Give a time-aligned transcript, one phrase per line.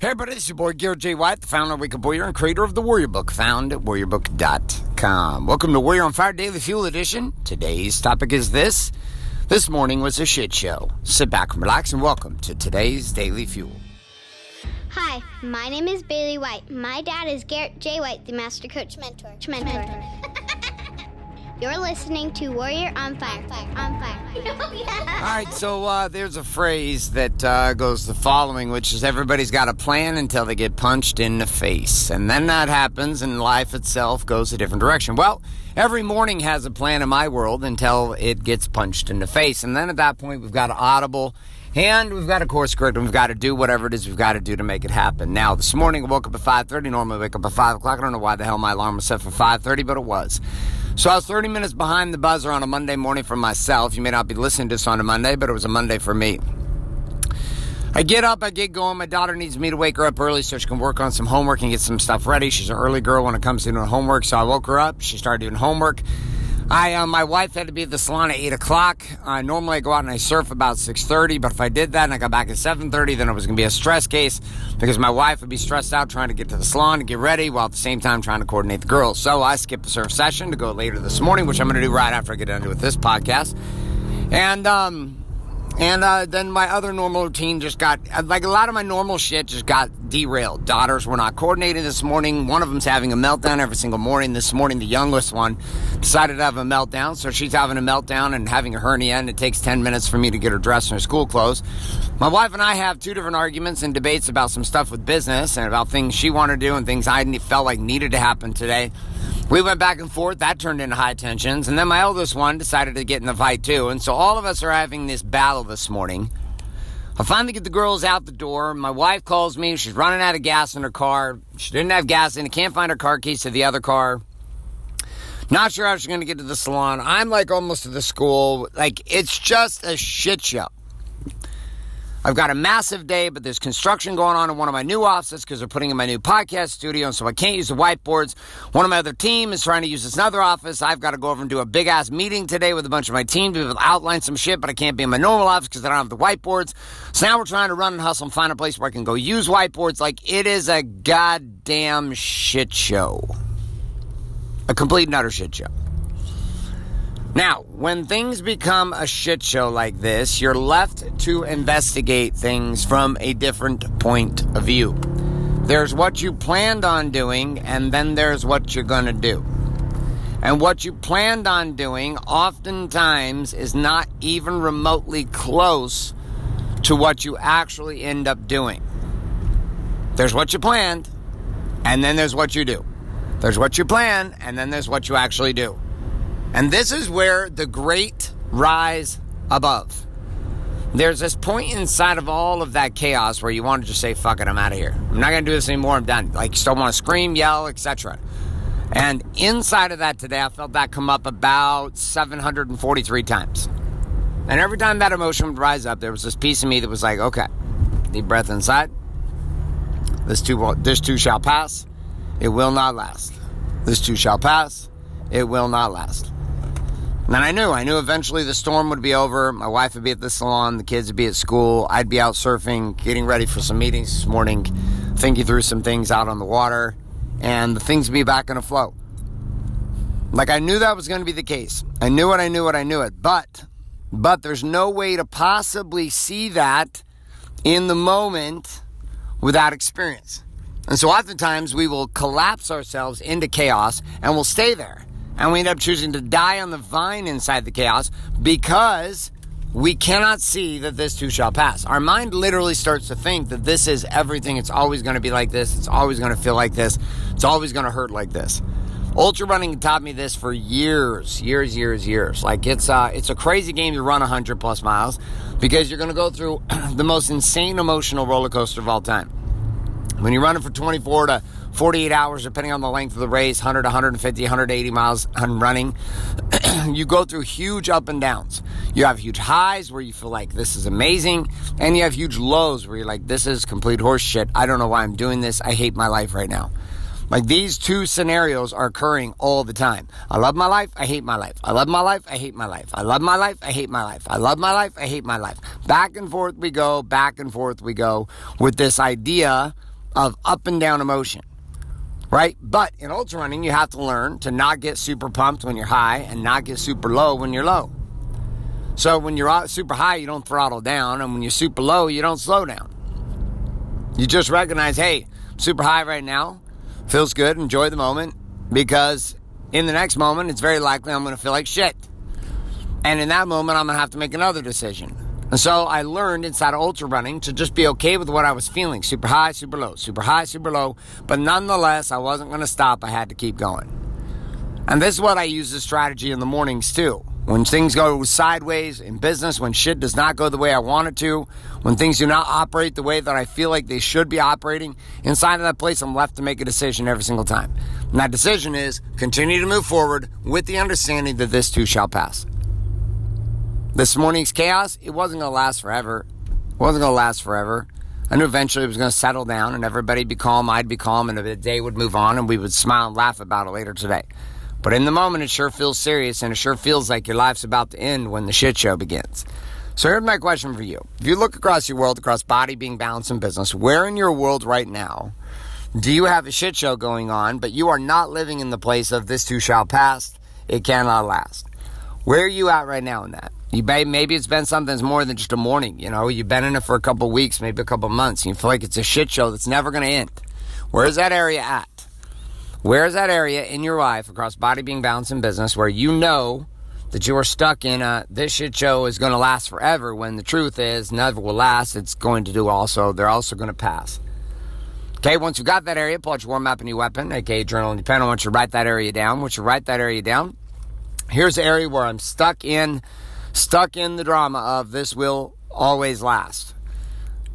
[0.00, 1.14] Hey everybody, this is your boy Garrett J.
[1.14, 3.80] White, the founder of Wake Up Warrior and creator of the Warrior Book, found at
[3.80, 5.46] warriorbook.com.
[5.46, 7.34] Welcome to Warrior on Fire Daily Fuel Edition.
[7.44, 8.92] Today's topic is this.
[9.48, 10.90] This morning was a shit show.
[11.02, 13.76] Sit back and relax and welcome to today's Daily Fuel.
[14.88, 16.70] Hi, my name is Bailey White.
[16.70, 18.00] My dad is Garrett J.
[18.00, 19.34] White, the Master Coach Mentor.
[19.48, 20.19] Mentor.
[21.60, 23.46] You're listening to Warrior on Fire.
[23.46, 24.16] fire on Fire.
[25.20, 29.50] All right, so uh, there's a phrase that uh, goes the following, which is everybody's
[29.50, 32.08] got a plan until they get punched in the face.
[32.08, 35.16] And then that happens and life itself goes a different direction.
[35.16, 35.42] Well,
[35.76, 39.62] every morning has a plan in my world until it gets punched in the face.
[39.62, 41.34] And then at that point, we've got an audible
[41.74, 44.32] and we've got a course and we've got to do whatever it is we've got
[44.32, 45.34] to do to make it happen.
[45.34, 46.90] Now, this morning I woke up at 5.30.
[46.90, 47.98] Normally I wake up at 5 o'clock.
[47.98, 50.40] I don't know why the hell my alarm was set for 5.30, but it was.
[51.00, 53.96] So I was 30 minutes behind the buzzer on a Monday morning for myself.
[53.96, 55.96] You may not be listening to this on a Monday, but it was a Monday
[55.96, 56.38] for me.
[57.94, 58.98] I get up, I get going.
[58.98, 61.24] My daughter needs me to wake her up early so she can work on some
[61.24, 62.50] homework and get some stuff ready.
[62.50, 65.00] She's an early girl when it comes to doing homework, so I woke her up.
[65.00, 66.02] She started doing homework.
[66.72, 69.04] I, uh, my wife had to be at the salon at eight o'clock.
[69.24, 71.92] Uh, normally I go out and I surf about six thirty, but if I did
[71.92, 73.70] that and I got back at seven thirty, then it was going to be a
[73.70, 74.40] stress case
[74.78, 77.18] because my wife would be stressed out trying to get to the salon to get
[77.18, 79.18] ready while at the same time trying to coordinate the girls.
[79.18, 81.86] So I skipped the surf session to go later this morning, which I'm going to
[81.86, 83.58] do right after I get done with this podcast.
[84.30, 85.19] And um,
[85.78, 89.18] and uh, then my other normal routine just got, like a lot of my normal
[89.18, 90.66] shit just got derailed.
[90.66, 92.46] Daughters were not coordinated this morning.
[92.46, 94.32] One of them's having a meltdown every single morning.
[94.32, 95.56] This morning, the youngest one
[96.00, 97.16] decided to have a meltdown.
[97.16, 100.18] So she's having a meltdown and having a hernia, and it takes 10 minutes for
[100.18, 101.62] me to get her dressed in her school clothes.
[102.18, 105.56] My wife and I have two different arguments and debates about some stuff with business
[105.56, 108.52] and about things she wanted to do and things I felt like needed to happen
[108.52, 108.90] today.
[109.50, 110.38] We went back and forth.
[110.38, 111.66] That turned into high tensions.
[111.66, 113.88] And then my eldest one decided to get in the fight too.
[113.88, 116.30] And so all of us are having this battle this morning.
[117.18, 118.74] I finally get the girls out the door.
[118.74, 119.76] My wife calls me.
[119.76, 121.40] She's running out of gas in her car.
[121.56, 122.52] She didn't have gas in it.
[122.52, 124.20] Can't find her car keys to the other car.
[125.50, 127.00] Not sure how she's going to get to the salon.
[127.02, 128.68] I'm like almost to the school.
[128.74, 130.68] Like, it's just a shit show.
[132.22, 135.04] I've got a massive day, but there's construction going on in one of my new
[135.04, 137.74] offices because they're putting in my new podcast studio, and so I can't use the
[137.74, 138.36] whiteboards.
[138.72, 140.82] One of my other team is trying to use this another office.
[140.82, 143.08] I've got to go over and do a big ass meeting today with a bunch
[143.08, 145.68] of my team to outline some shit, but I can't be in my normal office
[145.68, 146.74] because I don't have the whiteboards.
[147.12, 149.04] So now we're trying to run and hustle and find a place where I can
[149.04, 149.98] go use whiteboards.
[149.98, 153.26] Like it is a goddamn shit show,
[154.68, 155.68] a complete and utter shit show.
[157.34, 163.16] Now, when things become a shit show like this, you're left to investigate things from
[163.20, 164.98] a different point of view.
[165.62, 169.44] There's what you planned on doing, and then there's what you're going to do.
[170.42, 176.12] And what you planned on doing oftentimes is not even remotely close
[176.82, 178.82] to what you actually end up doing.
[180.16, 181.08] There's what you planned,
[181.84, 182.84] and then there's what you do.
[183.38, 185.78] There's what you plan, and then there's what you actually do.
[186.52, 190.06] And this is where the great rise above.
[190.92, 194.14] There's this point inside of all of that chaos where you want to just say,
[194.14, 194.92] fuck it, I'm out of here.
[195.10, 195.96] I'm not going to do this anymore.
[195.96, 196.32] I'm done.
[196.32, 198.18] Like, you still want to scream, yell, etc.
[198.90, 203.68] And inside of that today, I felt that come up about 743 times.
[204.48, 206.88] And every time that emotion would rise up, there was this piece of me that
[206.88, 207.46] was like, okay,
[208.10, 208.90] deep breath inside.
[210.26, 211.86] This too, this too shall pass.
[212.40, 213.32] It will not last.
[213.84, 214.88] This too shall pass.
[215.30, 216.32] It will not last.
[217.32, 219.52] And I knew, I knew eventually the storm would be over.
[219.52, 221.86] My wife would be at the salon, the kids would be at school.
[221.88, 224.64] I'd be out surfing, getting ready for some meetings this morning,
[225.14, 226.96] thinking through some things out on the water,
[227.40, 228.94] and the things would be back in a flow.
[230.32, 231.84] Like I knew that was going to be the case.
[232.00, 233.22] I knew it, I knew it, I knew it.
[233.22, 233.64] But,
[234.12, 237.04] but there's no way to possibly see that
[237.62, 238.82] in the moment
[239.40, 240.42] without experience.
[240.88, 245.04] And so oftentimes we will collapse ourselves into chaos and we'll stay there
[245.40, 249.32] and we end up choosing to die on the vine inside the chaos because
[249.72, 251.86] we cannot see that this too shall pass.
[251.86, 254.58] Our mind literally starts to think that this is everything.
[254.58, 255.76] It's always going to be like this.
[255.78, 256.98] It's always going to feel like this.
[257.30, 258.60] It's always going to hurt like this.
[259.16, 262.44] Ultra running taught me this for years, years, years, years.
[262.44, 265.18] Like it's uh, it's a crazy game to run 100 plus miles
[265.58, 266.62] because you're going to go through
[266.92, 269.30] the most insane emotional roller coaster of all time.
[270.20, 273.60] When you're running for 24 to 48 hours, depending on the length of the race,
[273.60, 275.94] 100, 150, 180 miles on running.
[276.92, 278.62] you go through huge up and downs.
[278.94, 282.36] You have huge highs where you feel like this is amazing, and you have huge
[282.36, 284.48] lows where you're like, this is complete horse shit.
[284.54, 285.60] I don't know why I'm doing this.
[285.60, 286.70] I hate my life right now.
[287.30, 290.08] Like these two scenarios are occurring all the time.
[290.28, 291.54] I love my life, I hate my life.
[291.62, 292.90] I love my life, I hate my life.
[292.92, 294.24] I love my life, I hate my life.
[294.26, 295.58] I love my life, I hate my life.
[295.86, 298.26] Back and forth we go, back and forth we go
[298.58, 299.76] with this idea
[300.16, 301.42] of up and down emotion,
[302.30, 302.56] right?
[302.60, 305.86] But in ultra running, you have to learn to not get super pumped when you're
[305.86, 307.90] high and not get super low when you're low.
[308.94, 312.22] So when you're super high, you don't throttle down, and when you're super low, you
[312.22, 312.94] don't slow down.
[314.16, 316.60] You just recognize, hey, super high right now,
[317.08, 318.34] feels good, enjoy the moment,
[318.72, 319.36] because
[319.72, 321.96] in the next moment, it's very likely I'm going to feel like shit.
[323.04, 325.16] And in that moment, I'm going to have to make another decision.
[325.50, 328.52] And so I learned inside of ultra running to just be okay with what I
[328.52, 330.96] was feeling super high, super low, super high, super low.
[331.26, 333.02] But nonetheless, I wasn't going to stop.
[333.02, 333.96] I had to keep going.
[334.86, 337.24] And this is what I use as strategy in the mornings too.
[337.46, 341.08] When things go sideways in business, when shit does not go the way I want
[341.08, 341.48] it to,
[341.82, 344.94] when things do not operate the way that I feel like they should be operating,
[345.24, 347.74] inside of that place, I'm left to make a decision every single time.
[348.10, 352.06] And that decision is continue to move forward with the understanding that this too shall
[352.06, 352.46] pass.
[353.92, 356.24] This morning's chaos, it wasn't going to last forever.
[356.46, 357.88] It wasn't going to last forever.
[358.30, 360.96] I knew eventually it was going to settle down and everybody'd be calm, I'd be
[360.96, 363.70] calm, and the day would move on and we would smile and laugh about it
[363.70, 364.22] later today.
[364.80, 367.64] But in the moment, it sure feels serious and it sure feels like your life's
[367.64, 369.44] about to end when the shit show begins.
[369.96, 371.04] So here's my question for you.
[371.18, 374.32] If you look across your world, across body, being, balance, and business, where in your
[374.32, 375.32] world right now
[375.98, 378.78] do you have a shit show going on, but you are not living in the
[378.78, 380.38] place of this too shall pass,
[380.68, 381.66] it cannot last?
[382.22, 383.52] Where are you at right now in that?
[383.72, 386.00] You may, maybe it's been something that's more than just a morning.
[386.00, 388.44] You know, you've been in it for a couple weeks, maybe a couple months.
[388.44, 390.30] You feel like it's a shit show that's never going to end.
[390.90, 392.06] Where's that area at?
[392.82, 396.66] Where's that area in your life across body, being, balance, and business where you know
[397.12, 400.36] that you are stuck in a this shit show is going to last forever when
[400.36, 401.94] the truth is never will last.
[401.94, 403.12] It's going to do also.
[403.12, 404.18] They're also going to pass.
[405.18, 407.62] Okay, once you've got that area, pull out your warm up and your weapon, aka
[407.62, 408.22] journal and pen.
[408.22, 409.42] I want you to write that area down.
[409.42, 410.56] Once you write that area down,
[411.28, 413.02] here's the area where I'm stuck in
[413.52, 416.74] stuck in the drama of this will always last.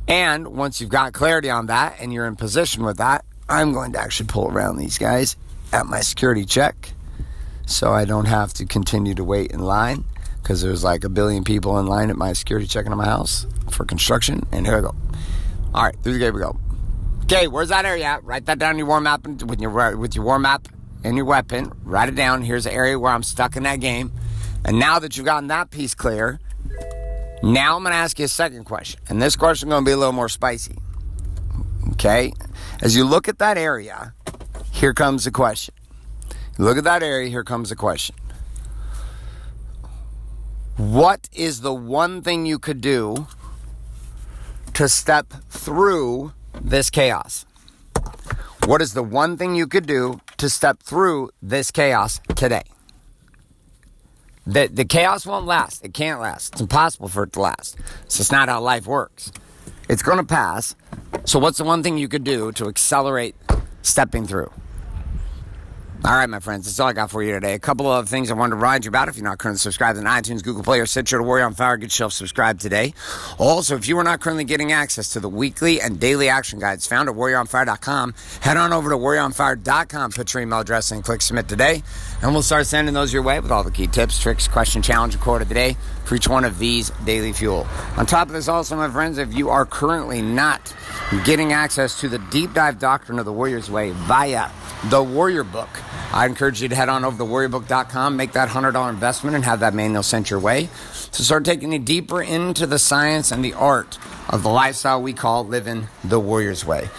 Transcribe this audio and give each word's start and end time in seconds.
And 0.07 0.49
once 0.49 0.79
you've 0.79 0.89
got 0.89 1.13
clarity 1.13 1.49
on 1.49 1.67
that 1.67 1.97
and 1.99 2.13
you're 2.13 2.27
in 2.27 2.35
position 2.35 2.83
with 2.83 2.97
that, 2.97 3.25
I'm 3.49 3.73
going 3.73 3.93
to 3.93 3.99
actually 3.99 4.27
pull 4.27 4.47
around 4.47 4.77
these 4.77 4.97
guys 4.97 5.35
at 5.73 5.85
my 5.85 6.01
security 6.01 6.45
check 6.45 6.91
so 7.65 7.91
I 7.91 8.05
don't 8.05 8.25
have 8.25 8.53
to 8.55 8.65
continue 8.65 9.15
to 9.15 9.23
wait 9.23 9.51
in 9.51 9.59
line 9.59 10.05
because 10.41 10.61
there's 10.61 10.83
like 10.83 11.03
a 11.03 11.09
billion 11.09 11.43
people 11.43 11.79
in 11.79 11.87
line 11.87 12.09
at 12.09 12.15
my 12.15 12.33
security 12.33 12.67
check 12.67 12.85
in 12.85 12.95
my 12.95 13.05
house 13.05 13.47
for 13.71 13.85
construction. 13.85 14.45
And 14.51 14.65
here 14.65 14.77
I 14.77 14.81
go. 14.81 14.95
All 15.73 15.83
right, 15.83 15.95
through 16.03 16.13
the 16.13 16.19
gate 16.19 16.31
we 16.31 16.41
go. 16.41 16.57
Okay, 17.23 17.47
where's 17.47 17.69
that 17.69 17.85
area 17.85 18.05
at? 18.05 18.23
Write 18.23 18.45
that 18.45 18.59
down 18.59 18.71
in 18.71 18.77
your 18.77 18.87
war 18.87 19.01
map 19.01 19.25
with 19.25 19.59
your 19.59 19.97
with 19.97 20.15
your 20.15 20.23
war 20.23 20.37
map 20.37 20.67
and 21.03 21.17
your 21.17 21.25
weapon. 21.25 21.71
Write 21.83 22.09
it 22.09 22.15
down. 22.15 22.43
Here's 22.43 22.65
the 22.65 22.71
area 22.71 22.99
where 22.99 23.11
I'm 23.11 23.23
stuck 23.23 23.55
in 23.55 23.63
that 23.63 23.79
game. 23.79 24.11
And 24.65 24.79
now 24.79 24.97
that 24.97 25.15
you've 25.15 25.27
gotten 25.27 25.47
that 25.49 25.69
piece 25.69 25.93
clear, 25.93 26.39
now 27.43 27.75
I'm 27.75 27.83
going 27.83 27.93
to 27.93 27.97
ask 27.97 28.17
you 28.17 28.25
a 28.25 28.27
second 28.27 28.63
question. 28.63 28.99
And 29.07 29.21
this 29.21 29.35
question 29.35 29.69
is 29.69 29.71
going 29.71 29.85
to 29.85 29.87
be 29.87 29.93
a 29.93 29.97
little 29.97 30.11
more 30.11 30.27
spicy. 30.27 30.75
Okay? 31.91 32.33
As 32.81 32.95
you 32.95 33.05
look 33.05 33.27
at 33.27 33.37
that 33.37 33.59
area, 33.59 34.13
here 34.71 34.93
comes 34.93 35.25
the 35.25 35.31
question. 35.31 35.75
Look 36.57 36.77
at 36.77 36.83
that 36.83 37.03
area, 37.03 37.29
here 37.29 37.43
comes 37.43 37.69
the 37.69 37.75
question. 37.75 38.15
What 40.77 41.29
is 41.31 41.61
the 41.61 41.73
one 41.73 42.23
thing 42.23 42.47
you 42.47 42.57
could 42.57 42.81
do 42.81 43.27
to 44.73 44.89
step 44.89 45.27
through 45.49 46.33
this 46.59 46.89
chaos? 46.89 47.45
What 48.65 48.81
is 48.81 48.93
the 48.93 49.03
one 49.03 49.37
thing 49.37 49.53
you 49.53 49.67
could 49.67 49.85
do 49.85 50.19
to 50.37 50.49
step 50.49 50.81
through 50.81 51.29
this 51.41 51.69
chaos 51.69 52.19
today? 52.35 52.63
The, 54.47 54.67
the 54.71 54.85
chaos 54.85 55.25
won't 55.25 55.45
last. 55.45 55.83
It 55.83 55.93
can't 55.93 56.21
last. 56.21 56.53
It's 56.53 56.61
impossible 56.61 57.07
for 57.07 57.23
it 57.23 57.33
to 57.33 57.41
last. 57.41 57.77
So 58.07 58.21
it's 58.21 58.31
not 58.31 58.47
how 58.47 58.61
life 58.61 58.85
works. 58.85 59.31
It's 59.89 60.03
going 60.03 60.17
to 60.17 60.23
pass. 60.23 60.75
So, 61.25 61.39
what's 61.39 61.57
the 61.57 61.63
one 61.63 61.83
thing 61.83 61.97
you 61.97 62.07
could 62.07 62.23
do 62.23 62.51
to 62.53 62.67
accelerate 62.67 63.35
stepping 63.81 64.25
through? 64.25 64.51
All 66.05 66.11
right, 66.11 66.29
my 66.29 66.39
friends, 66.39 66.65
that's 66.65 66.79
all 66.79 66.87
I 66.87 66.93
got 66.93 67.09
for 67.09 67.23
you 67.23 67.33
today. 67.33 67.55
A 67.55 67.59
couple 67.59 67.91
of 67.91 68.07
things 68.07 68.29
I 68.29 68.35
wanted 68.35 68.51
to 68.51 68.55
remind 68.57 68.85
you 68.85 68.89
about. 68.89 69.09
If 69.09 69.15
you're 69.15 69.23
not 69.23 69.39
currently 69.39 69.57
subscribed 69.57 69.97
on 69.97 70.03
iTunes, 70.03 70.43
Google 70.43 70.61
Play, 70.61 70.79
or 70.79 70.85
Stitcher 70.85 71.17
to 71.17 71.23
Warrior 71.23 71.45
on 71.45 71.55
Fire, 71.55 71.77
get 71.77 71.85
yourself 71.85 72.13
subscribed 72.13 72.61
today. 72.61 72.93
Also, 73.39 73.75
if 73.75 73.87
you 73.87 73.97
are 73.97 74.03
not 74.03 74.21
currently 74.21 74.43
getting 74.43 74.71
access 74.71 75.09
to 75.13 75.19
the 75.19 75.27
weekly 75.27 75.81
and 75.81 75.99
daily 75.99 76.29
action 76.29 76.59
guides 76.59 76.85
found 76.85 77.09
at 77.09 77.15
warrioronfire.com, 77.15 78.13
head 78.41 78.55
on 78.55 78.71
over 78.71 78.91
to 78.91 78.95
warrioronfire.com, 78.95 80.11
put 80.11 80.31
your 80.31 80.43
email 80.43 80.59
address 80.59 80.91
and 80.91 81.03
click 81.03 81.23
submit 81.23 81.49
today, 81.49 81.81
and 82.21 82.33
we'll 82.33 82.43
start 82.43 82.67
sending 82.67 82.93
those 82.93 83.11
your 83.11 83.23
way 83.23 83.39
with 83.39 83.51
all 83.51 83.63
the 83.63 83.71
key 83.71 83.87
tips, 83.87 84.21
tricks, 84.21 84.47
question, 84.47 84.83
challenge, 84.83 85.15
and 85.15 85.23
quote 85.23 85.41
of 85.41 85.49
the 85.49 85.55
day 85.55 85.75
for 86.03 86.13
each 86.13 86.27
one 86.27 86.45
of 86.45 86.59
these 86.59 86.91
daily 87.05 87.33
fuel. 87.33 87.65
On 87.97 88.05
top 88.05 88.27
of 88.27 88.33
this, 88.33 88.47
also, 88.47 88.75
my 88.75 88.91
friends, 88.91 89.17
if 89.17 89.33
you 89.33 89.49
are 89.49 89.65
currently 89.65 90.21
not 90.21 90.71
getting 91.23 91.51
access 91.51 91.99
to 91.99 92.07
the 92.07 92.19
deep 92.29 92.53
dive 92.53 92.77
doctrine 92.77 93.17
of 93.17 93.25
the 93.25 93.33
Warrior's 93.33 93.71
Way 93.71 93.89
via 93.89 94.51
the 94.91 95.01
Warrior 95.01 95.43
Book, 95.43 95.69
I 96.13 96.25
encourage 96.25 96.61
you 96.61 96.69
to 96.69 96.75
head 96.75 96.89
on 96.89 97.03
over 97.03 97.17
to 97.17 97.23
warriorbook.com, 97.23 98.15
make 98.15 98.33
that 98.33 98.49
$100 98.49 98.89
investment, 98.89 99.35
and 99.35 99.45
have 99.45 99.59
that 99.59 99.73
manual 99.73 100.03
sent 100.03 100.29
your 100.29 100.39
way 100.39 100.69
to 101.11 101.23
start 101.23 101.45
taking 101.45 101.71
you 101.71 101.79
deeper 101.79 102.21
into 102.21 102.65
the 102.65 102.79
science 102.79 103.31
and 103.31 103.43
the 103.43 103.53
art 103.53 103.97
of 104.29 104.43
the 104.43 104.49
lifestyle 104.49 105.01
we 105.01 105.13
call 105.13 105.45
living 105.45 105.87
the 106.03 106.19
Warrior's 106.19 106.65
Way. 106.65 106.89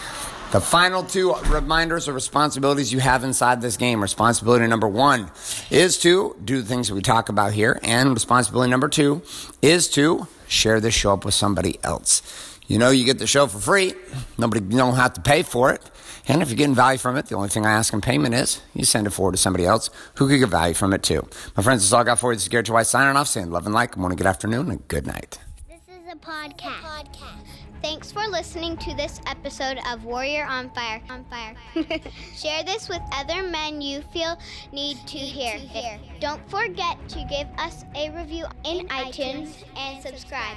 The 0.52 0.60
final 0.60 1.02
two 1.02 1.34
reminders 1.48 2.08
or 2.08 2.12
responsibilities 2.12 2.92
you 2.92 3.00
have 3.00 3.24
inside 3.24 3.60
this 3.60 3.76
game. 3.76 4.00
Responsibility 4.00 4.66
number 4.66 4.86
one 4.86 5.30
is 5.70 5.98
to 5.98 6.36
do 6.44 6.62
the 6.62 6.68
things 6.68 6.88
that 6.88 6.94
we 6.94 7.02
talk 7.02 7.28
about 7.28 7.52
here, 7.52 7.80
and 7.82 8.10
responsibility 8.10 8.70
number 8.70 8.88
two 8.88 9.22
is 9.60 9.88
to 9.90 10.28
share 10.46 10.80
this 10.80 10.94
show 10.94 11.12
up 11.12 11.24
with 11.24 11.34
somebody 11.34 11.78
else. 11.82 12.22
You 12.68 12.78
know, 12.78 12.90
you 12.90 13.04
get 13.04 13.18
the 13.18 13.26
show 13.26 13.46
for 13.46 13.58
free. 13.58 13.94
Nobody 14.38 14.64
you 14.64 14.78
don't 14.78 14.94
have 14.94 15.14
to 15.14 15.20
pay 15.20 15.42
for 15.42 15.72
it. 15.72 15.82
And 16.28 16.42
if 16.42 16.48
you're 16.48 16.56
getting 16.56 16.74
value 16.74 16.98
from 16.98 17.16
it, 17.16 17.26
the 17.26 17.36
only 17.36 17.48
thing 17.48 17.64
I 17.64 17.72
ask 17.72 17.92
in 17.92 18.00
payment 18.00 18.34
is 18.34 18.60
you 18.74 18.84
send 18.84 19.06
it 19.06 19.10
forward 19.10 19.32
to 19.32 19.38
somebody 19.38 19.64
else 19.64 19.90
who 20.16 20.28
could 20.28 20.38
get 20.38 20.48
value 20.48 20.74
from 20.74 20.92
it 20.92 21.02
too. 21.02 21.26
My 21.56 21.62
friends, 21.62 21.82
that's 21.82 21.92
all 21.92 22.00
I 22.00 22.04
got 22.04 22.18
for 22.18 22.32
you. 22.32 22.36
This 22.36 22.44
is 22.44 22.48
Garrett 22.48 22.66
J. 22.66 22.72
White 22.72 22.86
signing 22.86 23.16
off, 23.16 23.28
saying 23.28 23.50
love 23.50 23.66
and 23.66 23.74
like, 23.74 23.92
Good 23.92 24.00
morning, 24.00 24.16
good 24.16 24.26
afternoon, 24.26 24.70
and 24.70 24.86
good 24.88 25.06
night. 25.06 25.38
This 25.68 25.82
is 25.88 26.12
a 26.12 26.16
podcast. 26.16 27.06
Thanks 27.82 28.10
for 28.10 28.26
listening 28.26 28.76
to 28.78 28.94
this 28.96 29.20
episode 29.26 29.78
of 29.88 30.04
Warrior 30.04 30.44
on 30.46 30.70
Fire. 30.70 31.00
On 31.08 31.24
Fire. 31.26 31.54
Share 32.34 32.64
this 32.64 32.88
with 32.88 33.00
other 33.12 33.44
men 33.44 33.80
you 33.80 34.02
feel 34.12 34.36
need 34.72 34.96
to 35.06 35.18
hear. 35.18 35.60
Don't 36.18 36.50
forget 36.50 36.96
to 37.10 37.24
give 37.30 37.46
us 37.58 37.84
a 37.94 38.10
review 38.10 38.46
in 38.64 38.88
iTunes 38.88 39.62
and 39.76 40.02
subscribe. 40.02 40.56